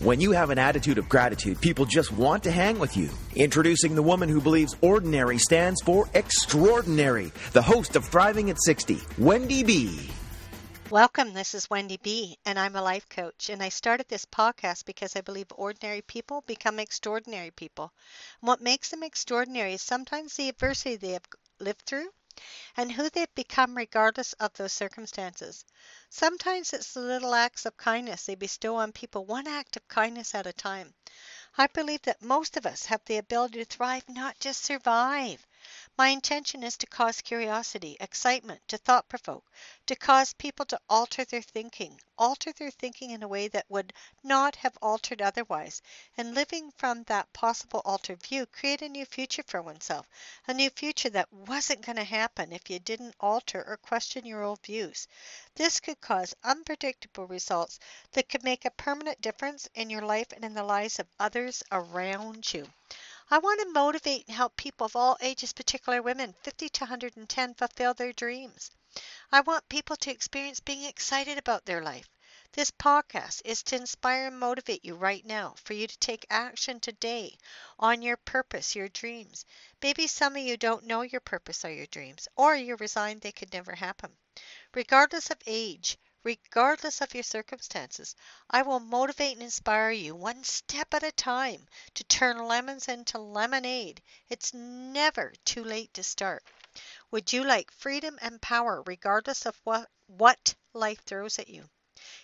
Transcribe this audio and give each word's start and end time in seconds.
When 0.00 0.20
you 0.20 0.30
have 0.30 0.50
an 0.50 0.60
attitude 0.60 0.98
of 0.98 1.08
gratitude, 1.08 1.60
people 1.60 1.84
just 1.84 2.12
want 2.12 2.44
to 2.44 2.52
hang 2.52 2.78
with 2.78 2.96
you. 2.96 3.10
Introducing 3.34 3.96
the 3.96 4.02
woman 4.02 4.28
who 4.28 4.40
believes 4.40 4.76
ordinary 4.80 5.38
stands 5.38 5.82
for 5.82 6.08
extraordinary, 6.14 7.32
the 7.52 7.62
host 7.62 7.96
of 7.96 8.04
Thriving 8.04 8.48
at 8.48 8.62
60, 8.62 9.00
Wendy 9.18 9.64
B. 9.64 10.08
Welcome. 10.88 11.34
This 11.34 11.52
is 11.52 11.68
Wendy 11.68 11.98
B, 12.00 12.38
and 12.46 12.60
I'm 12.60 12.76
a 12.76 12.80
life 12.80 13.08
coach. 13.08 13.50
And 13.50 13.60
I 13.60 13.70
started 13.70 14.06
this 14.08 14.24
podcast 14.24 14.84
because 14.84 15.16
I 15.16 15.20
believe 15.20 15.48
ordinary 15.56 16.02
people 16.02 16.44
become 16.46 16.78
extraordinary 16.78 17.50
people. 17.50 17.92
What 18.40 18.60
makes 18.60 18.90
them 18.90 19.02
extraordinary 19.02 19.72
is 19.72 19.82
sometimes 19.82 20.34
the 20.34 20.48
adversity 20.48 20.94
they 20.94 21.14
have 21.14 21.26
lived 21.58 21.82
through 21.82 22.06
and 22.76 22.92
who 22.92 23.10
they've 23.10 23.34
become 23.34 23.76
regardless 23.76 24.32
of 24.34 24.52
those 24.52 24.72
circumstances. 24.72 25.64
Sometimes 26.08 26.72
it's 26.72 26.92
the 26.92 27.00
little 27.00 27.34
acts 27.34 27.66
of 27.66 27.76
kindness 27.76 28.26
they 28.26 28.36
bestow 28.36 28.76
on 28.76 28.92
people, 28.92 29.24
one 29.24 29.48
act 29.48 29.76
of 29.76 29.88
kindness 29.88 30.36
at 30.36 30.46
a 30.46 30.52
time. 30.52 30.94
I 31.56 31.66
believe 31.66 32.02
that 32.02 32.22
most 32.22 32.56
of 32.56 32.64
us 32.64 32.84
have 32.84 33.04
the 33.06 33.16
ability 33.16 33.58
to 33.58 33.64
thrive, 33.64 34.08
not 34.08 34.38
just 34.38 34.62
survive. 34.62 35.44
My 35.98 36.08
intention 36.08 36.62
is 36.62 36.78
to 36.78 36.86
cause 36.86 37.20
curiosity, 37.20 37.98
excitement, 38.00 38.66
to 38.68 38.78
thought 38.78 39.06
provoke, 39.06 39.44
to 39.84 39.94
cause 39.94 40.32
people 40.32 40.64
to 40.64 40.80
alter 40.88 41.26
their 41.26 41.42
thinking, 41.42 42.00
alter 42.16 42.52
their 42.52 42.70
thinking 42.70 43.10
in 43.10 43.22
a 43.22 43.28
way 43.28 43.48
that 43.48 43.66
would 43.68 43.92
not 44.22 44.56
have 44.56 44.78
altered 44.80 45.20
otherwise, 45.20 45.82
and 46.16 46.34
living 46.34 46.72
from 46.78 47.02
that 47.02 47.30
possible 47.34 47.82
altered 47.84 48.22
view, 48.22 48.46
create 48.46 48.80
a 48.80 48.88
new 48.88 49.04
future 49.04 49.42
for 49.42 49.60
oneself, 49.60 50.06
a 50.46 50.54
new 50.54 50.70
future 50.70 51.10
that 51.10 51.30
wasn't 51.30 51.84
going 51.84 51.96
to 51.96 52.04
happen 52.04 52.50
if 52.50 52.70
you 52.70 52.78
didn't 52.78 53.14
alter 53.20 53.62
or 53.66 53.76
question 53.76 54.24
your 54.24 54.42
old 54.42 54.62
views. 54.62 55.06
This 55.54 55.80
could 55.80 56.00
cause 56.00 56.34
unpredictable 56.44 57.26
results 57.26 57.78
that 58.12 58.30
could 58.30 58.42
make 58.42 58.64
a 58.64 58.70
permanent 58.70 59.20
difference 59.20 59.68
in 59.74 59.90
your 59.90 60.00
life 60.02 60.32
and 60.32 60.44
in 60.44 60.54
the 60.54 60.64
lives 60.64 60.98
of 60.98 61.06
others 61.20 61.62
around 61.70 62.54
you. 62.54 62.66
I 63.30 63.36
want 63.36 63.60
to 63.60 63.68
motivate 63.68 64.26
and 64.26 64.34
help 64.34 64.56
people 64.56 64.86
of 64.86 64.96
all 64.96 65.18
ages, 65.20 65.52
particularly 65.52 66.00
women, 66.00 66.34
50 66.42 66.70
to 66.70 66.84
110, 66.84 67.54
fulfill 67.54 67.92
their 67.92 68.14
dreams. 68.14 68.70
I 69.30 69.42
want 69.42 69.68
people 69.68 69.96
to 69.96 70.10
experience 70.10 70.60
being 70.60 70.84
excited 70.84 71.36
about 71.36 71.66
their 71.66 71.82
life. 71.82 72.08
This 72.52 72.70
podcast 72.70 73.42
is 73.44 73.62
to 73.64 73.76
inspire 73.76 74.28
and 74.28 74.40
motivate 74.40 74.82
you 74.82 74.94
right 74.94 75.22
now 75.26 75.56
for 75.62 75.74
you 75.74 75.86
to 75.86 75.98
take 75.98 76.24
action 76.30 76.80
today 76.80 77.36
on 77.78 78.00
your 78.00 78.16
purpose, 78.16 78.74
your 78.74 78.88
dreams. 78.88 79.44
Maybe 79.82 80.06
some 80.06 80.34
of 80.34 80.42
you 80.42 80.56
don't 80.56 80.86
know 80.86 81.02
your 81.02 81.20
purpose 81.20 81.66
or 81.66 81.70
your 81.70 81.86
dreams, 81.86 82.28
or 82.34 82.56
you're 82.56 82.78
resigned 82.78 83.20
they 83.20 83.32
could 83.32 83.52
never 83.52 83.74
happen. 83.74 84.16
Regardless 84.72 85.28
of 85.28 85.36
age, 85.46 85.98
regardless 86.24 87.00
of 87.00 87.14
your 87.14 87.22
circumstances. 87.22 88.14
I 88.50 88.62
will 88.62 88.80
motivate 88.80 89.34
and 89.34 89.42
inspire 89.42 89.90
you 89.90 90.14
one 90.14 90.44
step 90.44 90.92
at 90.94 91.02
a 91.02 91.12
time 91.12 91.66
to 91.94 92.04
turn 92.04 92.38
lemons 92.38 92.88
into 92.88 93.18
lemonade. 93.18 94.02
It's 94.28 94.52
never 94.52 95.32
too 95.44 95.64
late 95.64 95.94
to 95.94 96.02
start. 96.02 96.42
Would 97.10 97.32
you 97.32 97.44
like 97.44 97.70
freedom 97.70 98.18
and 98.20 98.42
power 98.42 98.82
regardless 98.86 99.46
of 99.46 99.60
what, 99.64 99.88
what 100.06 100.54
life 100.74 101.02
throws 101.04 101.38
at 101.38 101.48
you? 101.48 101.68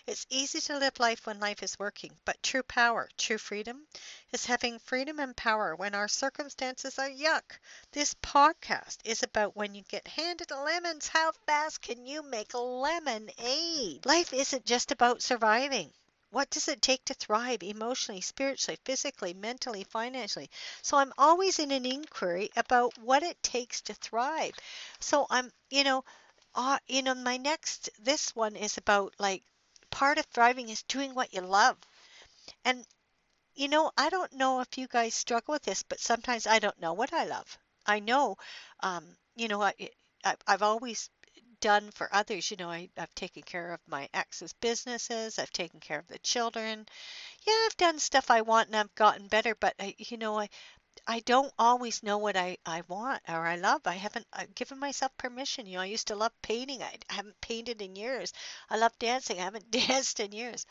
It's 0.07 0.27
easy 0.29 0.61
to 0.61 0.77
live 0.77 0.99
life 0.99 1.25
when 1.25 1.39
life 1.39 1.63
is 1.63 1.79
working, 1.79 2.15
but 2.25 2.43
true 2.43 2.61
power, 2.61 3.09
true 3.17 3.39
freedom, 3.39 3.87
is 4.31 4.45
having 4.45 4.77
freedom 4.77 5.19
and 5.19 5.35
power 5.35 5.75
when 5.75 5.95
our 5.95 6.07
circumstances 6.07 6.99
are 6.99 7.09
yuck. 7.09 7.57
This 7.91 8.13
podcast 8.13 8.97
is 9.03 9.23
about 9.23 9.55
when 9.55 9.73
you 9.73 9.81
get 9.89 10.07
handed 10.07 10.51
lemons, 10.51 11.07
how 11.07 11.31
fast 11.47 11.81
can 11.81 12.05
you 12.05 12.21
make 12.21 12.53
lemonade? 12.53 14.05
Life 14.05 14.31
isn't 14.31 14.63
just 14.65 14.91
about 14.91 15.23
surviving. 15.23 15.91
What 16.29 16.51
does 16.51 16.67
it 16.67 16.83
take 16.83 17.03
to 17.05 17.15
thrive 17.15 17.63
emotionally, 17.63 18.21
spiritually, 18.21 18.77
physically, 18.85 19.33
mentally, 19.33 19.85
financially? 19.85 20.51
So 20.83 20.97
I'm 20.97 21.13
always 21.17 21.57
in 21.57 21.71
an 21.71 21.85
inquiry 21.85 22.51
about 22.55 22.95
what 22.99 23.23
it 23.23 23.41
takes 23.41 23.81
to 23.81 23.95
thrive. 23.95 24.53
So 24.99 25.25
I'm, 25.31 25.51
you 25.71 25.83
know, 25.83 26.03
uh, 26.53 26.77
you 26.87 27.01
know, 27.01 27.15
my 27.15 27.37
next, 27.37 27.89
this 27.99 28.35
one 28.35 28.55
is 28.55 28.77
about 28.77 29.15
like 29.17 29.43
part 29.95 30.17
of 30.17 30.25
thriving 30.25 30.67
is 30.69 30.83
doing 30.83 31.15
what 31.15 31.33
you 31.33 31.39
love. 31.41 31.77
And, 32.65 32.85
you 33.55 33.67
know, 33.69 33.91
I 33.97 34.09
don't 34.09 34.33
know 34.33 34.61
if 34.61 34.77
you 34.77 34.87
guys 34.87 35.15
struggle 35.15 35.53
with 35.53 35.63
this, 35.63 35.83
but 35.83 35.99
sometimes 35.99 36.47
I 36.47 36.59
don't 36.59 36.79
know 36.81 36.93
what 36.93 37.13
I 37.13 37.25
love. 37.25 37.57
I 37.85 37.99
know, 37.99 38.37
um, 38.81 39.05
you 39.35 39.47
know, 39.47 39.61
I, 39.61 39.73
I, 40.23 40.35
I've 40.47 40.63
always 40.63 41.09
done 41.61 41.91
for 41.91 42.09
others. 42.13 42.51
You 42.51 42.57
know, 42.57 42.69
I, 42.71 42.89
I've 42.97 43.15
taken 43.15 43.43
care 43.43 43.73
of 43.73 43.79
my 43.87 44.09
ex's 44.13 44.53
businesses. 44.53 45.39
I've 45.39 45.51
taken 45.51 45.79
care 45.79 45.99
of 45.99 46.07
the 46.07 46.19
children. 46.19 46.85
Yeah, 47.47 47.53
I've 47.65 47.77
done 47.77 47.99
stuff 47.99 48.31
I 48.31 48.41
want 48.41 48.67
and 48.69 48.77
I've 48.77 48.95
gotten 48.95 49.27
better. 49.27 49.55
But 49.55 49.75
I, 49.79 49.95
you 49.97 50.17
know, 50.17 50.39
I 50.39 50.49
I 51.07 51.19
don't 51.21 51.51
always 51.57 52.03
know 52.03 52.19
what 52.19 52.37
I, 52.37 52.57
I 52.63 52.81
want 52.81 53.23
or 53.27 53.47
I 53.47 53.55
love. 53.55 53.81
I 53.87 53.95
haven't 53.95 54.27
I've 54.31 54.53
given 54.53 54.77
myself 54.77 55.11
permission. 55.17 55.65
You 55.65 55.77
know, 55.77 55.81
I 55.81 55.85
used 55.85 56.05
to 56.09 56.15
love 56.15 56.31
painting. 56.43 56.83
I, 56.83 56.99
I 57.09 57.13
haven't 57.15 57.41
painted 57.41 57.81
in 57.81 57.95
years. 57.95 58.31
I 58.69 58.77
love 58.77 58.91
dancing. 58.99 59.39
I 59.39 59.43
haven't 59.45 59.71
danced 59.87 60.19
in 60.19 60.31
years. 60.31 60.63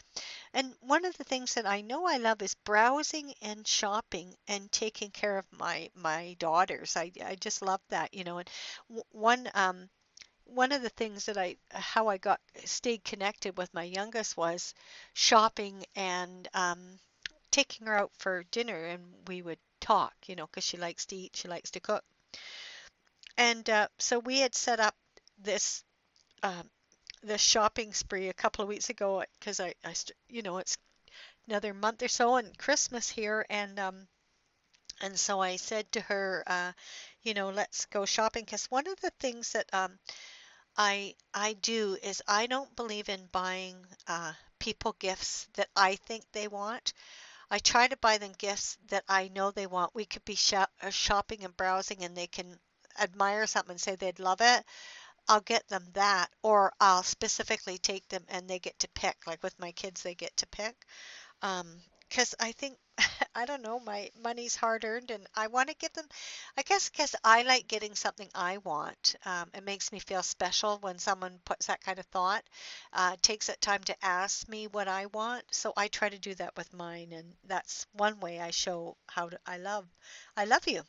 And 0.53 0.75
one 0.81 1.05
of 1.05 1.17
the 1.19 1.25
things 1.25 1.55
that 1.55 1.67
I 1.67 1.81
know 1.83 2.07
I 2.07 2.19
love 2.19 2.43
is 2.43 2.55
browsing 2.55 3.35
and 3.43 3.67
shopping 3.67 4.37
and 4.49 4.71
taking 4.73 5.11
care 5.11 5.39
of 5.39 5.47
my 5.53 5.91
my 5.95 6.37
daughters. 6.39 6.97
I 6.97 7.13
I 7.25 7.37
just 7.37 7.63
love 7.63 7.81
that, 7.91 8.15
you 8.15 8.25
know. 8.25 8.39
And 8.39 8.51
one 9.11 9.51
um 9.55 9.91
one 10.45 10.73
of 10.73 10.83
the 10.83 10.91
things 10.91 11.27
that 11.27 11.39
I 11.39 11.57
how 11.71 12.09
I 12.09 12.19
got 12.19 12.41
stayed 12.65 13.05
connected 13.05 13.59
with 13.59 13.75
my 13.75 13.85
youngest 13.85 14.37
was 14.37 14.75
shopping 15.15 15.85
and 15.97 16.49
um 16.55 16.99
taking 17.55 17.87
her 17.87 17.97
out 17.97 18.11
for 18.19 18.43
dinner 18.51 18.85
and 18.85 19.01
we 19.29 19.41
would 19.41 19.61
talk, 19.81 20.13
you 20.27 20.35
know, 20.35 20.47
because 20.47 20.65
she 20.65 20.77
likes 20.77 21.07
to 21.07 21.15
eat, 21.15 21.37
she 21.37 21.47
likes 21.47 21.71
to 21.71 21.79
cook. 21.79 22.03
And 23.39 23.69
uh, 23.71 23.87
so 23.99 24.19
we 24.19 24.41
had 24.41 24.57
set 24.57 24.81
up 24.81 24.97
this 25.39 25.85
um, 26.43 26.69
this 27.23 27.41
shopping 27.41 27.95
spree 27.95 28.29
a 28.29 28.35
couple 28.43 28.63
of 28.63 28.69
weeks 28.69 28.91
ago 28.91 29.23
because 29.39 29.61
I, 29.61 29.75
I, 29.85 29.95
you 30.29 30.43
know, 30.43 30.59
it's 30.59 30.77
another 31.49 31.73
month 31.73 32.03
or 32.03 32.09
so 32.09 32.37
and 32.37 32.59
Christmas 32.59 33.09
here, 33.09 33.47
and 33.49 33.79
um, 33.79 34.09
and 35.01 35.19
so 35.19 35.41
I 35.41 35.57
said 35.57 35.91
to 35.93 36.01
her, 36.01 36.43
uh, 36.47 36.73
you 37.23 37.35
know, 37.35 37.51
let's 37.51 37.87
go 37.87 38.05
shopping 38.05 38.45
because 38.45 38.67
one 38.67 38.89
of 38.89 39.01
the 39.01 39.13
things 39.21 39.53
that 39.53 39.73
um, 39.73 39.99
I 40.77 41.15
I 41.33 41.55
do 41.55 41.97
is 42.03 42.21
I 42.27 42.47
don't 42.47 42.75
believe 42.75 43.09
in 43.09 43.29
buying 43.31 43.77
uh, 44.09 44.33
people 44.59 44.97
gifts 44.99 45.47
that 45.55 45.69
I 45.77 45.97
think 45.97 46.25
they 46.33 46.49
want. 46.49 46.93
I 47.55 47.61
try 47.61 47.87
to 47.87 47.97
buy 47.99 48.19
them 48.19 48.33
gifts 48.37 48.77
that 48.89 49.05
I 49.09 49.29
know 49.29 49.53
they 49.53 49.69
want. 49.69 49.95
We 49.95 50.07
could 50.07 50.25
be 50.25 50.37
uh, 50.57 50.91
shopping 50.91 51.45
and 51.45 51.57
browsing 51.57 52.03
and 52.03 52.17
they 52.17 52.27
can 52.27 52.59
admire 53.01 53.47
something 53.47 53.75
and 53.75 53.81
say 53.81 53.95
they'd 53.95 54.19
love 54.19 54.41
it. 54.41 54.65
I'll 55.29 55.41
get 55.41 55.69
them 55.69 55.87
that, 55.93 56.33
or 56.43 56.73
I'll 56.81 57.05
specifically 57.05 57.79
take 57.79 58.09
them 58.09 58.25
and 58.29 58.49
they 58.49 58.59
get 58.59 58.77
to 58.81 58.89
pick. 58.97 59.29
Like 59.29 59.41
with 59.45 59.57
my 59.61 59.71
kids, 59.71 60.03
they 60.03 60.17
get 60.17 60.37
to 60.39 60.49
pick. 60.49 60.75
Um, 61.43 61.81
because 62.15 62.35
I 62.41 62.53
think 62.53 62.79
I 63.35 63.45
don't 63.47 63.63
know 63.63 63.81
my 63.81 64.11
money's 64.23 64.57
hard 64.57 64.85
earned 64.85 65.11
and 65.11 65.27
I 65.35 65.49
want 65.49 65.69
to 65.69 65.75
give 65.77 65.93
them 65.95 66.07
I 66.57 66.63
guess 66.63 66.89
because 66.89 67.15
I 67.25 67.43
like 67.43 67.69
getting 67.69 67.95
something 67.95 68.29
I 68.35 68.59
want 68.59 69.17
um, 69.27 69.51
it 69.55 69.65
makes 69.65 69.93
me 69.93 69.99
feel 69.99 70.23
special 70.23 70.79
when 70.79 70.99
someone 70.99 71.41
puts 71.45 71.67
that 71.67 71.83
kind 71.83 71.99
of 71.99 72.07
thought 72.07 72.45
uh, 72.93 73.17
takes 73.23 73.49
that 73.49 73.61
time 73.61 73.83
to 73.85 74.05
ask 74.05 74.49
me 74.49 74.67
what 74.69 74.89
I 74.89 75.07
want 75.07 75.45
so 75.51 75.73
I 75.77 75.89
try 75.89 76.09
to 76.09 76.19
do 76.19 76.35
that 76.37 76.57
with 76.57 76.73
mine 76.73 77.13
and 77.13 77.35
that's 77.45 77.87
one 77.93 78.21
way 78.21 78.41
I 78.41 78.51
show 78.53 78.97
how 79.09 79.29
to, 79.31 79.39
I 79.47 79.59
love 79.59 79.87
I 80.37 80.45
love 80.45 80.67
you. 80.69 80.83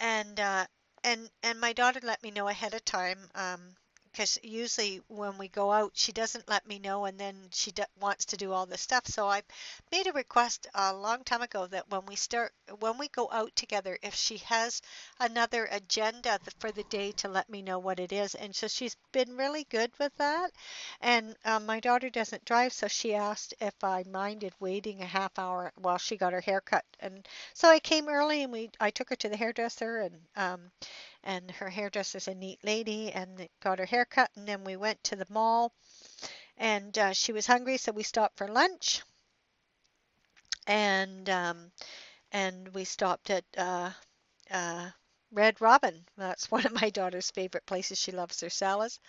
And 0.00 0.38
uh, 0.38 0.66
and 1.02 1.30
and 1.42 1.58
my 1.60 1.72
daughter 1.72 2.00
let 2.02 2.22
me 2.22 2.30
know 2.30 2.48
ahead 2.48 2.74
of 2.74 2.84
time 2.84 3.30
um, 3.34 3.74
because 4.12 4.38
usually 4.42 5.00
when 5.08 5.38
we 5.38 5.48
go 5.48 5.72
out, 5.72 5.92
she 5.94 6.12
doesn't 6.12 6.48
let 6.48 6.66
me 6.66 6.78
know, 6.78 7.04
and 7.06 7.18
then 7.18 7.36
she 7.52 7.70
d- 7.72 7.82
wants 8.00 8.26
to 8.26 8.36
do 8.36 8.52
all 8.52 8.66
this 8.66 8.80
stuff. 8.82 9.06
So 9.06 9.28
I 9.28 9.42
made 9.90 10.06
a 10.06 10.12
request 10.12 10.66
a 10.74 10.94
long 10.94 11.24
time 11.24 11.42
ago 11.42 11.66
that 11.68 11.88
when 11.90 12.04
we 12.06 12.16
start, 12.16 12.52
when 12.80 12.98
we 12.98 13.08
go 13.08 13.28
out 13.32 13.54
together, 13.56 13.98
if 14.02 14.14
she 14.14 14.38
has 14.38 14.82
another 15.20 15.68
agenda 15.70 16.38
for 16.58 16.72
the 16.72 16.84
day, 16.84 17.12
to 17.12 17.28
let 17.28 17.48
me 17.48 17.62
know 17.62 17.78
what 17.78 18.00
it 18.00 18.12
is. 18.12 18.34
And 18.34 18.54
so 18.54 18.68
she's 18.68 18.96
been 19.12 19.36
really 19.36 19.64
good 19.70 19.90
with 19.98 20.14
that. 20.16 20.52
And 21.00 21.36
um, 21.44 21.66
my 21.66 21.80
daughter 21.80 22.10
doesn't 22.10 22.44
drive, 22.44 22.72
so 22.72 22.88
she 22.88 23.14
asked 23.14 23.54
if 23.60 23.74
I 23.84 24.04
minded 24.10 24.52
waiting 24.58 25.02
a 25.02 25.06
half 25.06 25.38
hour 25.38 25.72
while 25.76 25.98
she 25.98 26.16
got 26.16 26.32
her 26.32 26.40
hair 26.40 26.60
cut. 26.60 26.84
And 27.00 27.26
so 27.54 27.68
I 27.68 27.78
came 27.78 28.08
early, 28.08 28.42
and 28.42 28.52
we 28.52 28.70
I 28.80 28.90
took 28.90 29.10
her 29.10 29.16
to 29.16 29.28
the 29.28 29.36
hairdresser, 29.36 29.98
and 30.00 30.20
um, 30.36 30.70
and 31.24 31.50
her 31.50 31.68
hairdresser's 31.68 32.28
a 32.28 32.34
neat 32.34 32.58
lady 32.64 33.12
and 33.12 33.48
got 33.60 33.78
her 33.78 33.86
hair 33.86 34.04
cut 34.04 34.30
and 34.36 34.46
then 34.46 34.64
we 34.64 34.76
went 34.76 35.02
to 35.04 35.16
the 35.16 35.26
mall 35.28 35.72
and 36.56 36.96
uh, 36.98 37.12
she 37.12 37.32
was 37.32 37.46
hungry 37.46 37.76
so 37.76 37.92
we 37.92 38.02
stopped 38.02 38.36
for 38.36 38.48
lunch 38.48 39.02
and 40.66 41.28
um, 41.28 41.70
and 42.32 42.68
we 42.74 42.84
stopped 42.84 43.30
at 43.30 43.44
uh, 43.56 43.90
uh, 44.50 44.90
Red 45.32 45.60
Robin. 45.60 46.04
That's 46.16 46.50
one 46.50 46.66
of 46.66 46.80
my 46.80 46.90
daughter's 46.90 47.30
favorite 47.30 47.66
places. 47.66 47.98
She 47.98 48.12
loves 48.12 48.40
their 48.40 48.50
salads. 48.50 49.00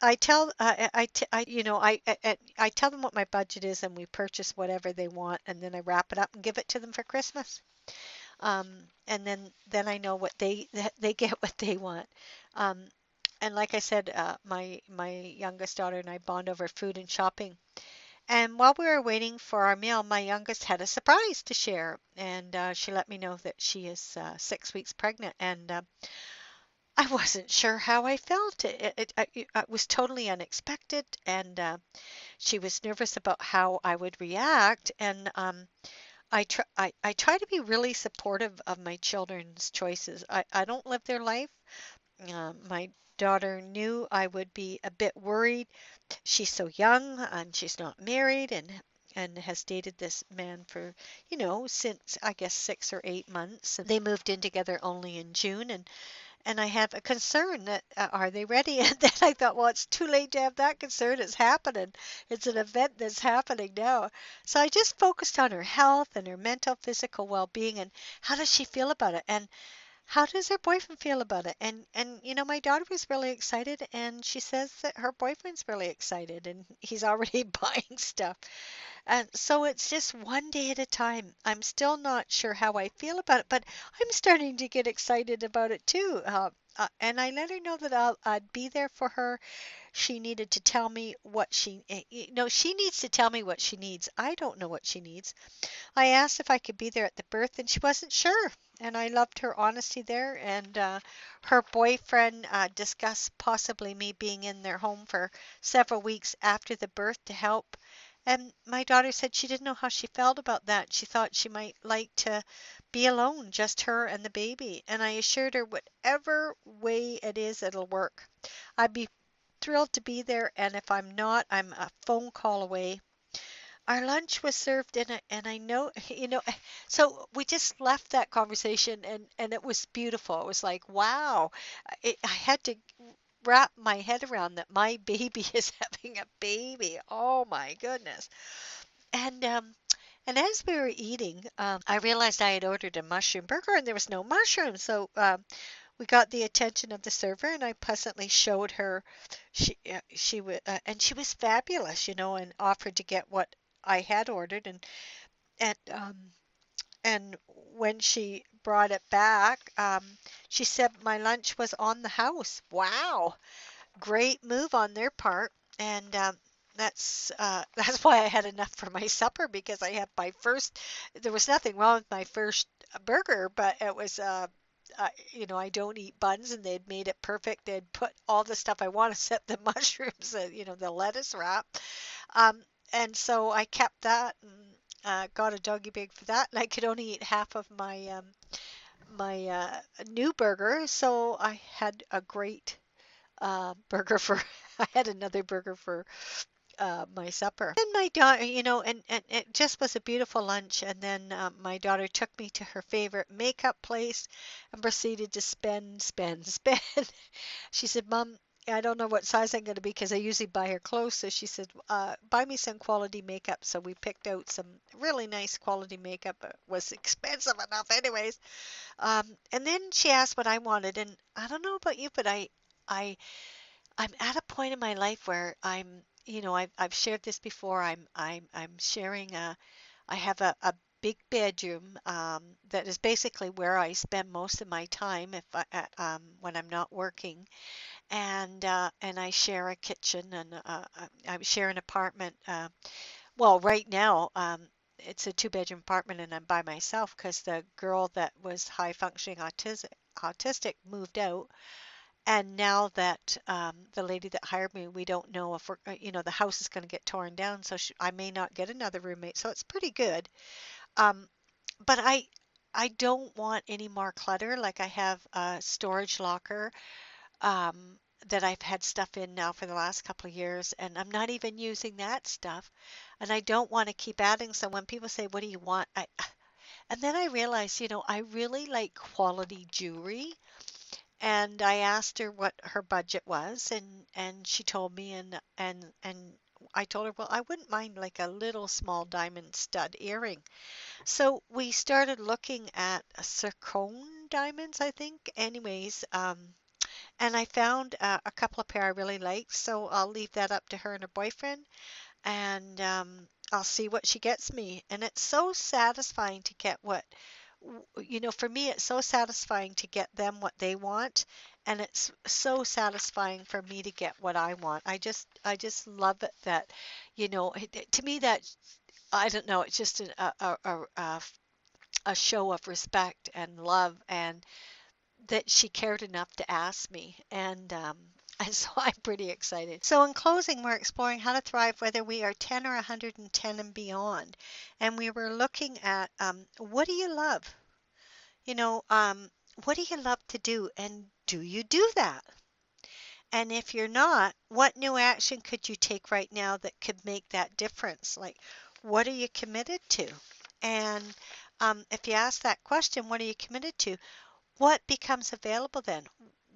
I 0.00 0.14
tell 0.14 0.52
uh, 0.60 0.88
I, 0.94 1.08
I 1.32 1.44
you 1.48 1.64
know 1.64 1.78
I, 1.78 2.00
I 2.06 2.36
I 2.58 2.68
tell 2.68 2.90
them 2.90 3.02
what 3.02 3.14
my 3.14 3.24
budget 3.26 3.64
is 3.64 3.82
and 3.82 3.96
we 3.96 4.06
purchase 4.06 4.56
whatever 4.56 4.92
they 4.92 5.08
want 5.08 5.40
and 5.46 5.60
then 5.60 5.74
I 5.74 5.80
wrap 5.80 6.12
it 6.12 6.18
up 6.18 6.30
and 6.34 6.42
give 6.42 6.58
it 6.58 6.68
to 6.68 6.78
them 6.78 6.92
for 6.92 7.02
Christmas 7.02 7.60
um, 8.40 8.88
and 9.06 9.26
then 9.26 9.52
then 9.68 9.88
I 9.88 9.98
know 9.98 10.16
what 10.16 10.34
they 10.38 10.68
they 11.00 11.14
get 11.14 11.40
what 11.42 11.56
they 11.58 11.76
want. 11.76 12.08
Um, 12.54 12.88
and 13.40 13.54
like 13.54 13.74
I 13.74 13.78
said, 13.80 14.10
uh, 14.14 14.36
my 14.44 14.80
my 14.88 15.10
youngest 15.10 15.76
daughter 15.76 15.98
and 15.98 16.10
I 16.10 16.18
bond 16.18 16.48
over 16.48 16.68
food 16.68 16.98
and 16.98 17.10
shopping. 17.10 17.56
And 18.28 18.58
while 18.58 18.74
we 18.78 18.86
were 18.86 19.02
waiting 19.02 19.38
for 19.38 19.66
our 19.66 19.76
meal, 19.76 20.02
my 20.02 20.20
youngest 20.20 20.64
had 20.64 20.80
a 20.80 20.86
surprise 20.86 21.42
to 21.44 21.54
share, 21.54 21.98
and 22.16 22.54
uh, 22.56 22.74
she 22.74 22.92
let 22.92 23.08
me 23.08 23.18
know 23.18 23.36
that 23.38 23.60
she 23.60 23.86
is 23.86 24.16
uh, 24.16 24.36
six 24.38 24.74
weeks 24.74 24.92
pregnant, 24.94 25.36
and 25.40 25.70
uh, 25.70 25.82
I 26.98 27.06
wasn't 27.06 27.50
sure 27.50 27.78
how 27.78 28.04
I 28.04 28.18
felt. 28.18 28.62
It, 28.66 28.92
it, 28.98 29.12
it, 29.16 29.48
it 29.54 29.68
was 29.70 29.86
totally 29.86 30.28
unexpected, 30.28 31.06
and 31.24 31.58
uh, 31.58 31.78
she 32.38 32.58
was 32.58 32.84
nervous 32.84 33.16
about 33.16 33.40
how 33.42 33.80
I 33.84 33.96
would 33.96 34.20
react, 34.20 34.92
and 34.98 35.30
um, 35.34 35.68
I 36.32 36.44
try 36.44 36.64
I, 36.76 36.92
I 37.04 37.12
try 37.12 37.36
to 37.36 37.46
be 37.48 37.60
really 37.60 37.92
supportive 37.92 38.60
of 38.66 38.78
my 38.78 38.96
children's 38.96 39.70
choices. 39.70 40.24
I, 40.30 40.44
I 40.52 40.64
don't 40.64 40.86
live 40.86 41.04
their 41.04 41.20
life. 41.22 41.50
Uh, 42.28 42.52
my 42.68 42.90
daughter 43.18 43.60
knew 43.60 44.06
I 44.10 44.26
would 44.28 44.54
be 44.54 44.80
a 44.84 44.90
bit 44.90 45.16
worried. 45.16 45.68
She's 46.24 46.50
so 46.50 46.68
young 46.76 47.20
and 47.20 47.54
she's 47.56 47.78
not 47.78 48.00
married 48.00 48.52
and 48.52 48.70
and 49.16 49.38
has 49.38 49.64
dated 49.64 49.98
this 49.98 50.24
man 50.30 50.64
for, 50.68 50.94
you 51.28 51.38
know, 51.38 51.66
since 51.66 52.18
I 52.22 52.34
guess 52.34 52.54
six 52.54 52.92
or 52.92 53.00
eight 53.04 53.28
months. 53.28 53.78
And 53.78 53.88
they 53.88 54.00
moved 54.00 54.28
in 54.30 54.40
together 54.40 54.78
only 54.82 55.18
in 55.18 55.34
June 55.34 55.70
and 55.70 55.88
and 56.48 56.60
I 56.60 56.66
have 56.66 56.94
a 56.94 57.00
concern 57.00 57.66
that 57.66 57.84
uh, 57.96 58.08
are 58.12 58.30
they 58.32 58.44
ready? 58.44 58.80
And 58.80 58.98
then 58.98 59.12
I 59.22 59.34
thought, 59.34 59.54
well, 59.54 59.68
it's 59.68 59.86
too 59.86 60.08
late 60.08 60.32
to 60.32 60.40
have 60.40 60.56
that 60.56 60.80
concern. 60.80 61.20
It's 61.20 61.34
happening. 61.34 61.94
It's 62.28 62.48
an 62.48 62.56
event 62.58 62.98
that's 62.98 63.20
happening 63.20 63.72
now. 63.76 64.10
So 64.44 64.58
I 64.60 64.68
just 64.68 64.98
focused 64.98 65.38
on 65.38 65.52
her 65.52 65.62
health 65.62 66.08
and 66.16 66.26
her 66.26 66.36
mental, 66.36 66.74
physical 66.82 67.28
well-being, 67.28 67.78
and 67.78 67.92
how 68.22 68.34
does 68.36 68.50
she 68.52 68.64
feel 68.64 68.90
about 68.90 69.14
it, 69.14 69.24
and 69.28 69.48
how 70.08 70.26
does 70.26 70.48
her 70.48 70.58
boyfriend 70.58 70.98
feel 70.98 71.20
about 71.20 71.46
it? 71.46 71.56
And 71.60 71.84
and 71.94 72.20
you 72.24 72.34
know, 72.34 72.44
my 72.44 72.60
daughter 72.60 72.84
was 72.90 73.06
really 73.10 73.30
excited, 73.30 73.86
and 73.92 74.24
she 74.24 74.40
says 74.40 74.72
that 74.82 74.96
her 74.98 75.12
boyfriend's 75.12 75.64
really 75.68 75.88
excited, 75.88 76.46
and 76.46 76.64
he's 76.80 77.04
already 77.10 77.44
buying 77.44 77.98
stuff. 77.98 78.36
And 79.06 79.28
so 79.34 79.64
it's 79.64 79.90
just 79.90 80.14
one 80.14 80.50
day 80.50 80.70
at 80.70 80.78
a 80.78 80.86
time. 80.86 81.34
I'm 81.44 81.62
still 81.62 81.96
not 81.96 82.30
sure 82.30 82.54
how 82.54 82.74
I 82.74 82.88
feel 82.90 83.18
about 83.18 83.40
it, 83.40 83.46
but 83.48 83.64
I'm 84.00 84.12
starting 84.12 84.56
to 84.58 84.68
get 84.68 84.86
excited 84.86 85.42
about 85.42 85.72
it 85.72 85.86
too. 85.86 86.22
Uh, 86.24 86.50
uh, 86.76 86.88
and 87.00 87.20
I 87.20 87.30
let 87.30 87.50
her 87.50 87.60
know 87.60 87.76
that 87.76 87.92
I'll, 87.92 88.16
I'd 88.24 88.52
be 88.52 88.68
there 88.68 88.88
for 88.90 89.08
her. 89.10 89.40
She 89.92 90.20
needed 90.20 90.52
to 90.52 90.60
tell 90.60 90.88
me 90.88 91.14
what 91.22 91.54
she, 91.54 91.84
eh, 91.90 92.02
you 92.10 92.32
know, 92.34 92.48
she 92.48 92.74
needs 92.74 92.98
to 93.00 93.08
tell 93.10 93.30
me 93.30 93.42
what 93.42 93.60
she 93.60 93.76
needs. 93.76 94.08
I 94.18 94.34
don't 94.36 94.58
know 94.58 94.68
what 94.68 94.86
she 94.86 95.00
needs. 95.00 95.34
I 95.96 96.06
asked 96.08 96.40
if 96.40 96.50
I 96.50 96.58
could 96.58 96.78
be 96.78 96.90
there 96.90 97.06
at 97.06 97.16
the 97.16 97.24
birth, 97.30 97.58
and 97.58 97.68
she 97.70 97.80
wasn't 97.82 98.12
sure. 98.12 98.52
And 98.80 98.96
I 98.96 99.08
loved 99.08 99.38
her 99.40 99.58
honesty 99.58 100.02
there. 100.02 100.36
And 100.38 100.76
uh, 100.76 101.00
her 101.44 101.62
boyfriend 101.62 102.46
uh, 102.50 102.68
discussed 102.74 103.36
possibly 103.38 103.94
me 103.94 104.12
being 104.12 104.42
in 104.44 104.62
their 104.62 104.78
home 104.78 105.06
for 105.06 105.30
several 105.60 106.02
weeks 106.02 106.34
after 106.42 106.74
the 106.76 106.88
birth 106.88 107.24
to 107.26 107.32
help 107.32 107.76
and 108.24 108.52
my 108.64 108.84
daughter 108.84 109.10
said 109.10 109.34
she 109.34 109.46
didn't 109.48 109.64
know 109.64 109.74
how 109.74 109.88
she 109.88 110.06
felt 110.08 110.38
about 110.38 110.66
that. 110.66 110.92
She 110.92 111.04
thought 111.06 111.34
she 111.34 111.48
might 111.48 111.76
like 111.82 112.14
to 112.16 112.44
be 112.92 113.06
alone, 113.06 113.50
just 113.50 113.80
her 113.82 114.06
and 114.06 114.24
the 114.24 114.30
baby. 114.30 114.84
And 114.86 115.02
I 115.02 115.10
assured 115.10 115.54
her 115.54 115.64
whatever 115.64 116.54
way 116.64 117.14
it 117.22 117.36
is, 117.38 117.62
it'll 117.62 117.86
work. 117.86 118.28
I'd 118.76 118.92
be 118.92 119.08
thrilled 119.60 119.92
to 119.94 120.00
be 120.00 120.22
there, 120.22 120.52
and 120.56 120.76
if 120.76 120.90
I'm 120.90 121.10
not, 121.14 121.46
I'm 121.50 121.72
a 121.72 121.90
phone 122.06 122.30
call 122.30 122.62
away. 122.62 123.00
Our 123.88 124.06
lunch 124.06 124.40
was 124.44 124.54
served 124.54 124.96
in 124.96 125.10
a, 125.10 125.20
and 125.30 125.48
I 125.48 125.58
know, 125.58 125.90
you 126.08 126.28
know, 126.28 126.42
so 126.86 127.28
we 127.34 127.44
just 127.44 127.80
left 127.80 128.10
that 128.10 128.30
conversation 128.30 129.04
and, 129.04 129.26
and 129.38 129.52
it 129.52 129.64
was 129.64 129.86
beautiful. 129.86 130.40
It 130.40 130.46
was 130.46 130.62
like, 130.62 130.88
wow, 130.88 131.50
it, 132.02 132.18
I 132.22 132.28
had 132.28 132.62
to 132.64 132.76
wrap 133.44 133.72
my 133.76 133.96
head 133.96 134.24
around 134.24 134.56
that 134.56 134.70
my 134.70 134.98
baby 135.06 135.44
is 135.54 135.72
having 135.80 136.18
a 136.18 136.26
baby. 136.40 136.98
Oh 137.08 137.46
my 137.46 137.74
goodness. 137.80 138.28
And 139.12 139.44
um 139.44 139.74
and 140.26 140.38
as 140.38 140.64
we 140.66 140.76
were 140.76 140.92
eating, 140.94 141.44
um, 141.58 141.80
I 141.88 141.96
realized 141.98 142.42
I 142.42 142.52
had 142.52 142.64
ordered 142.64 142.96
a 142.98 143.02
mushroom 143.02 143.46
burger 143.46 143.74
and 143.76 143.86
there 143.86 143.94
was 143.94 144.08
no 144.10 144.24
mushrooms. 144.24 144.84
So 144.84 145.10
um, 145.16 145.44
we 145.98 146.06
got 146.06 146.30
the 146.30 146.44
attention 146.44 146.92
of 146.92 147.02
the 147.02 147.10
server, 147.10 147.48
and 147.48 147.64
I 147.64 147.74
pleasantly 147.74 148.28
showed 148.28 148.72
her. 148.72 149.04
She 149.52 149.78
uh, 149.92 150.00
she 150.14 150.40
uh, 150.42 150.78
and 150.86 151.02
she 151.02 151.14
was 151.14 151.34
fabulous, 151.34 152.08
you 152.08 152.14
know, 152.14 152.36
and 152.36 152.54
offered 152.60 152.96
to 152.96 153.04
get 153.04 153.30
what 153.30 153.54
I 153.84 154.00
had 154.00 154.28
ordered. 154.28 154.66
And 154.66 154.84
and 155.60 155.78
um, 155.92 156.16
and 157.04 157.36
when 157.74 158.00
she 158.00 158.44
brought 158.62 158.90
it 158.90 159.02
back, 159.10 159.72
um, 159.78 160.04
she 160.48 160.64
said 160.64 160.90
my 161.02 161.18
lunch 161.18 161.56
was 161.58 161.74
on 161.78 162.02
the 162.02 162.08
house. 162.08 162.60
Wow, 162.70 163.36
great 164.00 164.44
move 164.44 164.74
on 164.74 164.94
their 164.94 165.10
part, 165.10 165.52
and 165.78 166.14
um, 166.16 166.36
that's 166.76 167.32
uh, 167.38 167.64
that's 167.76 168.04
why 168.04 168.18
I 168.18 168.28
had 168.28 168.46
enough 168.46 168.74
for 168.76 168.90
my 168.90 169.06
supper 169.06 169.48
because 169.48 169.82
I 169.82 169.92
had 169.92 170.08
my 170.16 170.32
first. 170.40 170.78
There 171.22 171.32
was 171.32 171.48
nothing 171.48 171.76
wrong 171.76 171.96
with 171.96 172.10
my 172.10 172.24
first 172.24 172.68
burger, 173.04 173.50
but 173.54 173.76
it 173.80 173.94
was. 173.94 174.18
Uh, 174.18 174.46
uh, 174.98 175.08
you 175.32 175.46
know, 175.46 175.58
I 175.58 175.68
don't 175.68 175.98
eat 175.98 176.18
buns, 176.18 176.50
and 176.50 176.64
they'd 176.64 176.88
made 176.88 177.08
it 177.08 177.16
perfect. 177.20 177.66
They'd 177.66 177.92
put 177.92 178.10
all 178.26 178.42
the 178.42 178.56
stuff 178.56 178.80
I 178.80 178.88
want, 178.88 179.12
except 179.14 179.46
the 179.46 179.58
mushrooms, 179.64 180.34
uh, 180.34 180.48
you 180.52 180.64
know, 180.64 180.74
the 180.76 180.90
lettuce 180.90 181.34
wrap. 181.34 181.66
Um, 182.34 182.62
and 182.92 183.16
so 183.16 183.50
I 183.50 183.64
kept 183.64 184.02
that 184.02 184.36
and 184.42 184.52
uh, 185.04 185.28
got 185.34 185.54
a 185.54 185.58
doggy 185.58 185.90
bag 185.90 186.12
for 186.12 186.24
that, 186.26 186.48
and 186.52 186.58
I 186.58 186.66
could 186.66 186.84
only 186.84 187.14
eat 187.14 187.22
half 187.22 187.54
of 187.54 187.66
my 187.70 188.06
um, 188.08 188.24
my 189.16 189.46
uh, 189.46 189.80
new 190.10 190.32
burger, 190.34 190.86
so 190.86 191.36
I 191.38 191.60
had 191.72 192.02
a 192.10 192.20
great 192.20 192.76
uh, 193.40 193.74
burger 193.88 194.18
for. 194.18 194.40
I 194.78 194.86
had 194.92 195.08
another 195.08 195.42
burger 195.42 195.74
for 195.74 196.06
uh, 196.78 197.06
my 197.14 197.30
supper. 197.30 197.74
And 197.76 197.92
my 197.92 198.08
daughter, 198.12 198.44
you 198.44 198.62
know, 198.62 198.82
and, 198.82 199.02
and 199.08 199.22
it 199.28 199.52
just 199.52 199.80
was 199.80 199.96
a 199.96 200.00
beautiful 200.00 200.42
lunch. 200.42 200.82
And 200.82 201.00
then 201.00 201.32
uh, 201.32 201.50
my 201.60 201.78
daughter 201.78 202.06
took 202.06 202.30
me 202.38 202.50
to 202.50 202.64
her 202.64 202.82
favorite 202.82 203.30
makeup 203.30 203.76
place 203.82 204.28
and 204.72 204.82
proceeded 204.82 205.32
to 205.32 205.40
spend, 205.40 206.02
spend, 206.02 206.46
spend. 206.58 206.80
she 207.70 207.86
said, 207.86 208.08
Mom, 208.08 208.38
I 208.70 208.80
don't 208.80 208.98
know 208.98 209.06
what 209.08 209.24
size 209.24 209.54
I'm 209.54 209.64
going 209.64 209.76
to 209.76 209.80
be 209.80 209.90
because 209.90 210.12
I 210.12 210.16
usually 210.16 210.46
buy 210.46 210.68
her 210.68 210.78
clothes. 210.78 211.14
So 211.14 211.28
she 211.28 211.46
said, 211.46 211.68
uh, 211.88 212.14
buy 212.30 212.44
me 212.44 212.56
some 212.56 212.78
quality 212.78 213.22
makeup. 213.22 213.64
So 213.64 213.80
we 213.80 213.94
picked 213.94 214.26
out 214.26 214.50
some 214.50 214.66
really 214.98 215.26
nice 215.26 215.58
quality 215.58 215.96
makeup. 215.96 216.36
It 216.44 216.56
was 216.68 216.92
expensive 216.92 217.54
enough 217.54 217.90
anyways. 217.90 218.38
Um, 218.98 219.24
and 219.52 219.66
then 219.66 219.80
she 219.92 220.10
asked 220.10 220.36
what 220.36 220.46
I 220.46 220.58
wanted. 220.58 220.98
And 220.98 221.16
I 221.36 221.48
don't 221.48 221.64
know 221.64 221.76
about 221.76 221.98
you, 221.98 222.08
but 222.14 222.26
I, 222.26 222.48
I, 222.88 223.16
I'm 223.98 224.10
at 224.20 224.36
a 224.36 224.42
point 224.42 224.72
in 224.72 224.78
my 224.80 224.94
life 224.94 225.26
where 225.28 225.54
I'm, 225.62 226.02
you 226.26 226.40
know, 226.42 226.54
I've, 226.54 226.72
I've 226.78 226.94
shared 226.94 227.22
this 227.22 227.38
before. 227.38 227.82
I'm, 227.82 228.06
I'm, 228.14 228.48
I'm 228.54 228.72
sharing 228.78 229.34
a, 229.34 229.56
I 230.08 230.16
have 230.16 230.40
a, 230.42 230.54
a 230.62 230.74
big 231.02 231.16
bedroom 231.30 231.98
um, 232.06 232.42
that 232.70 232.88
is 232.88 232.98
basically 232.98 233.50
where 233.50 233.78
I 233.78 233.92
spend 233.94 234.30
most 234.32 234.60
of 234.60 234.68
my 234.68 234.86
time 234.86 235.34
if 235.34 235.44
I, 235.54 235.86
um, 235.98 236.22
when 236.40 236.56
I'm 236.56 236.70
not 236.70 236.92
working 236.92 237.46
and 238.10 238.64
uh, 238.64 238.90
and 239.02 239.18
I 239.18 239.30
share 239.30 239.68
a 239.68 239.76
kitchen 239.76 240.32
and 240.32 240.54
uh, 240.64 240.84
I 241.28 241.38
share 241.42 241.68
an 241.68 241.78
apartment. 241.78 242.36
Uh, 242.46 242.68
well, 243.38 243.60
right 243.60 243.86
now 243.90 244.30
um, 244.36 244.68
it's 244.98 245.26
a 245.26 245.32
two-bedroom 245.32 245.80
apartment 245.80 246.20
and 246.20 246.34
I'm 246.34 246.44
by 246.44 246.62
myself 246.62 247.14
because 247.16 247.42
the 247.42 247.64
girl 247.76 248.10
that 248.14 248.32
was 248.42 248.68
high 248.68 248.92
functioning 248.92 249.38
autistic 249.38 249.92
autistic 250.18 250.74
moved 250.90 251.18
out 251.18 251.48
and 252.26 252.56
now 252.56 252.90
that 252.94 253.38
um, 253.46 253.74
the 253.94 254.02
lady 254.02 254.28
that 254.28 254.44
hired 254.44 254.74
me, 254.74 254.86
we 254.88 255.04
don't 255.06 255.32
know 255.34 255.54
if 255.54 255.68
we're, 255.68 255.76
uh, 255.86 255.94
you 255.98 256.12
know, 256.12 256.22
the 256.22 256.30
house 256.30 256.60
is 256.60 256.68
going 256.68 256.82
to 256.82 256.88
get 256.88 257.06
torn 257.06 257.34
down, 257.34 257.62
so 257.62 257.76
she, 257.78 257.94
I 257.98 258.10
may 258.10 258.30
not 258.30 258.52
get 258.54 258.68
another 258.70 259.00
roommate. 259.00 259.38
So 259.38 259.48
it's 259.50 259.62
pretty 259.62 259.90
good. 259.90 260.28
Um, 260.96 261.28
but 261.86 261.98
I, 262.02 262.24
I 262.74 262.88
don't 262.88 263.36
want 263.36 263.64
any 263.68 263.88
more 263.88 264.12
clutter. 264.12 264.56
Like 264.56 264.80
I 264.80 264.86
have 264.86 265.20
a 265.32 265.58
storage 265.60 266.20
locker 266.20 266.72
um, 267.42 267.98
that 268.28 268.44
I've 268.44 268.62
had 268.62 268.82
stuff 268.84 269.16
in 269.16 269.34
now 269.34 269.52
for 269.52 269.66
the 269.66 269.74
last 269.74 270.04
couple 270.04 270.28
of 270.30 270.36
years, 270.36 270.74
and 270.78 270.98
I'm 270.98 271.10
not 271.10 271.30
even 271.30 271.58
using 271.58 271.96
that 271.96 272.26
stuff. 272.26 272.70
And 273.20 273.32
I 273.32 273.40
don't 273.40 273.70
want 273.70 273.88
to 273.88 273.94
keep 273.94 274.20
adding. 274.20 274.52
So 274.54 274.68
when 274.68 274.86
people 274.86 275.08
say, 275.08 275.26
"What 275.28 275.42
do 275.42 275.48
you 275.48 275.58
want?" 275.58 275.88
I, 275.96 276.06
and 276.90 277.00
then 277.00 277.16
I 277.16 277.26
realized, 277.26 277.80
you 277.80 277.88
know, 277.88 278.02
I 278.08 278.18
really 278.18 278.66
like 278.66 278.94
quality 278.94 279.66
jewelry 279.70 280.34
and 281.20 281.62
I 281.62 281.76
asked 281.76 282.18
her 282.18 282.30
what 282.30 282.54
her 282.64 282.82
budget 282.82 283.22
was 283.26 283.70
and 283.70 284.06
and 284.14 284.46
she 284.46 284.62
told 284.64 284.94
me 284.94 285.12
and 285.12 285.40
and 285.56 285.92
and 286.02 286.34
I 286.74 286.84
told 286.86 287.06
her, 287.06 287.14
well, 287.16 287.28
I 287.30 287.42
wouldn't 287.42 287.70
mind 287.70 287.96
like 287.96 288.18
a 288.18 288.26
little 288.26 288.66
small 288.66 289.04
diamond 289.04 289.54
stud 289.54 289.94
earring. 290.00 290.42
So 291.04 291.42
we 291.48 291.72
started 291.72 292.20
looking 292.20 292.70
at 292.74 293.04
zircon 293.22 294.28
diamonds, 294.30 294.80
I 294.80 294.90
think. 294.92 295.30
Anyways, 295.36 296.04
um, 296.12 296.54
and 297.20 297.36
I 297.36 297.44
found 297.46 297.94
uh, 298.00 298.18
a 298.26 298.30
couple 298.32 298.60
of 298.60 298.68
pair 298.68 298.82
I 298.84 298.88
really 298.88 299.18
like, 299.18 299.52
So 299.52 299.88
I'll 299.88 300.08
leave 300.10 300.32
that 300.32 300.50
up 300.52 300.68
to 300.70 300.76
her 300.78 300.94
and 300.94 301.02
her 301.02 301.08
boyfriend, 301.08 301.64
and 302.24 302.80
um, 302.80 303.28
I'll 303.52 303.64
see 303.64 303.88
what 303.88 304.06
she 304.06 304.18
gets 304.20 304.52
me. 304.52 304.84
And 304.90 305.04
it's 305.04 305.22
so 305.22 305.52
satisfying 305.54 306.42
to 306.42 306.54
get 306.54 306.78
what 306.82 307.04
you 308.00 308.20
know, 308.20 308.30
for 308.30 308.48
me, 308.48 308.68
it's 308.70 308.84
so 308.84 309.00
satisfying 309.00 309.74
to 309.74 309.86
get 309.88 310.08
them 310.14 310.40
what 310.40 310.54
they 310.58 310.74
want, 310.76 311.24
and 311.66 311.80
it's 311.80 312.10
so 312.26 312.62
satisfying 312.64 313.44
for 313.44 313.62
me 313.62 313.82
to 313.82 313.90
get 313.90 314.14
what 314.20 314.36
I 314.36 314.54
want. 314.54 314.82
I 314.86 314.98
just, 314.98 315.26
I 315.44 315.56
just 315.56 315.86
love 315.86 316.22
it 316.22 316.32
that, 316.44 316.72
you 317.16 317.28
know, 317.28 317.52
to 317.92 318.02
me 318.02 318.20
that, 318.20 318.42
I 319.12 319.28
don't 319.28 319.46
know, 319.46 319.62
it's 319.62 319.76
just 319.76 320.00
a, 320.00 320.32
a, 320.40 320.56
a, 320.64 320.78
a, 320.96 321.20
a 322.06 322.14
show 322.14 322.52
of 322.52 322.66
respect 322.68 323.30
and 323.34 323.58
love, 323.58 323.96
and 324.08 324.44
that 325.28 325.48
she 325.50 325.68
cared 325.68 326.02
enough 326.02 326.34
to 326.36 326.50
ask 326.50 326.90
me, 326.90 327.16
and 327.30 327.72
um, 327.72 327.96
and 328.40 328.54
so 328.54 328.70
I'm 328.76 328.92
pretty 329.02 329.30
excited. 329.30 329.84
So, 329.84 330.02
in 330.04 330.14
closing, 330.14 330.62
we're 330.62 330.72
exploring 330.72 331.20
how 331.20 331.32
to 331.34 331.40
thrive 331.40 331.80
whether 331.80 332.04
we 332.04 332.22
are 332.24 332.34
10 332.34 332.66
or 332.66 332.74
110 332.74 333.60
and 333.60 333.74
beyond. 333.74 334.36
And 334.80 334.98
we 334.98 335.10
were 335.10 335.32
looking 335.32 335.78
at 335.78 336.10
um, 336.20 336.46
what 336.58 336.86
do 336.86 336.92
you 336.92 337.14
love? 337.14 337.54
You 338.44 338.54
know, 338.54 338.82
um, 338.90 339.30
what 339.64 339.76
do 339.76 339.84
you 339.88 340.00
love 340.00 340.18
to 340.28 340.38
do? 340.38 340.70
And 340.76 341.06
do 341.26 341.40
you 341.40 341.62
do 341.62 341.90
that? 341.96 342.24
And 343.32 343.52
if 343.52 343.74
you're 343.74 343.88
not, 343.88 344.34
what 344.48 344.76
new 344.76 344.96
action 344.96 345.40
could 345.40 345.68
you 345.68 345.76
take 345.76 346.10
right 346.10 346.30
now 346.32 346.56
that 346.58 346.80
could 346.80 347.04
make 347.04 347.28
that 347.30 347.56
difference? 347.56 348.16
Like, 348.16 348.36
what 348.82 349.06
are 349.06 349.12
you 349.12 349.28
committed 349.28 349.80
to? 349.90 350.08
And 350.62 351.04
um, 351.60 351.84
if 351.90 352.06
you 352.06 352.14
ask 352.14 352.42
that 352.42 352.62
question, 352.64 353.08
what 353.08 353.20
are 353.20 353.24
you 353.24 353.34
committed 353.34 353.76
to? 353.80 353.96
What 354.58 354.86
becomes 354.88 355.32
available 355.32 355.82
then? 355.82 356.06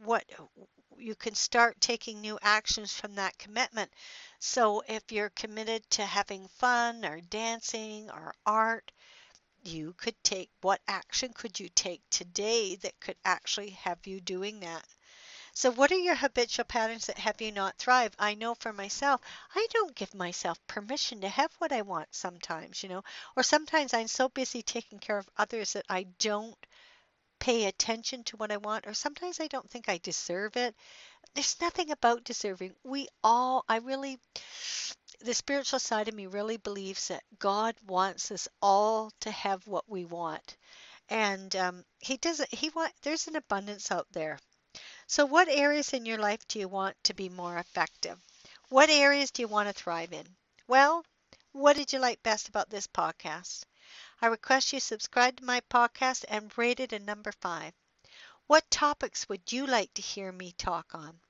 What 0.04 0.24
you 0.98 1.14
can 1.14 1.34
start 1.34 1.80
taking 1.80 2.20
new 2.20 2.38
actions 2.42 2.92
from 2.92 3.14
that 3.14 3.38
commitment. 3.38 3.92
So 4.40 4.82
if 4.88 5.10
you're 5.10 5.30
committed 5.30 5.88
to 5.90 6.04
having 6.04 6.48
fun 6.48 7.04
or 7.04 7.20
dancing 7.20 8.10
or 8.10 8.34
art, 8.44 8.92
you 9.62 9.92
could 9.94 10.22
take 10.24 10.50
what 10.60 10.80
action 10.88 11.32
could 11.32 11.60
you 11.60 11.68
take 11.68 12.02
today 12.10 12.74
that 12.76 12.98
could 12.98 13.16
actually 13.24 13.70
have 13.70 14.04
you 14.06 14.20
doing 14.20 14.60
that? 14.60 14.84
So, 15.54 15.70
what 15.70 15.92
are 15.92 15.98
your 15.98 16.14
habitual 16.14 16.64
patterns 16.64 17.06
that 17.06 17.18
have 17.18 17.40
you 17.40 17.52
not 17.52 17.76
thrive? 17.76 18.14
I 18.18 18.34
know 18.34 18.54
for 18.54 18.72
myself, 18.72 19.20
I 19.54 19.66
don't 19.70 19.94
give 19.94 20.14
myself 20.14 20.58
permission 20.66 21.20
to 21.20 21.28
have 21.28 21.52
what 21.58 21.72
I 21.72 21.82
want 21.82 22.14
sometimes, 22.14 22.82
you 22.82 22.88
know, 22.88 23.04
or 23.36 23.42
sometimes 23.42 23.92
I'm 23.92 24.08
so 24.08 24.28
busy 24.28 24.62
taking 24.62 24.98
care 24.98 25.18
of 25.18 25.28
others 25.36 25.74
that 25.74 25.84
I 25.88 26.04
don't 26.18 26.56
pay 27.42 27.64
attention 27.64 28.22
to 28.22 28.36
what 28.36 28.52
I 28.52 28.56
want, 28.58 28.86
or 28.86 28.94
sometimes 28.94 29.40
I 29.40 29.48
don't 29.48 29.68
think 29.68 29.88
I 29.88 29.98
deserve 29.98 30.56
it. 30.56 30.76
There's 31.34 31.60
nothing 31.60 31.90
about 31.90 32.22
deserving. 32.22 32.72
We 32.84 33.08
all, 33.24 33.64
I 33.68 33.78
really, 33.78 34.20
the 35.22 35.34
spiritual 35.34 35.80
side 35.80 36.06
of 36.06 36.14
me 36.14 36.26
really 36.28 36.56
believes 36.56 37.08
that 37.08 37.24
God 37.40 37.74
wants 37.84 38.30
us 38.30 38.46
all 38.62 39.10
to 39.22 39.32
have 39.32 39.66
what 39.66 39.88
we 39.88 40.04
want. 40.04 40.56
And 41.08 41.54
um, 41.56 41.84
he 41.98 42.16
doesn't, 42.16 42.54
he 42.54 42.70
want, 42.70 42.92
there's 43.02 43.26
an 43.26 43.34
abundance 43.34 43.90
out 43.90 44.06
there. 44.12 44.38
So, 45.08 45.26
what 45.26 45.48
areas 45.48 45.92
in 45.92 46.06
your 46.06 46.18
life 46.18 46.46
do 46.46 46.60
you 46.60 46.68
want 46.68 46.96
to 47.02 47.12
be 47.12 47.28
more 47.28 47.58
effective? 47.58 48.20
What 48.68 48.88
areas 48.88 49.32
do 49.32 49.42
you 49.42 49.48
want 49.48 49.68
to 49.68 49.74
thrive 49.74 50.12
in? 50.12 50.28
Well, 50.68 51.04
what 51.50 51.74
did 51.76 51.92
you 51.92 51.98
like 51.98 52.22
best 52.22 52.48
about 52.48 52.70
this 52.70 52.86
podcast? 52.86 53.64
I 54.24 54.28
request 54.28 54.72
you 54.72 54.78
subscribe 54.78 55.38
to 55.38 55.44
my 55.44 55.62
podcast 55.62 56.24
and 56.28 56.56
rate 56.56 56.78
it 56.78 56.92
a 56.92 57.00
number 57.00 57.32
five. 57.32 57.74
What 58.46 58.70
topics 58.70 59.28
would 59.28 59.50
you 59.50 59.66
like 59.66 59.92
to 59.94 60.00
hear 60.00 60.30
me 60.30 60.52
talk 60.52 60.94
on? 60.94 61.20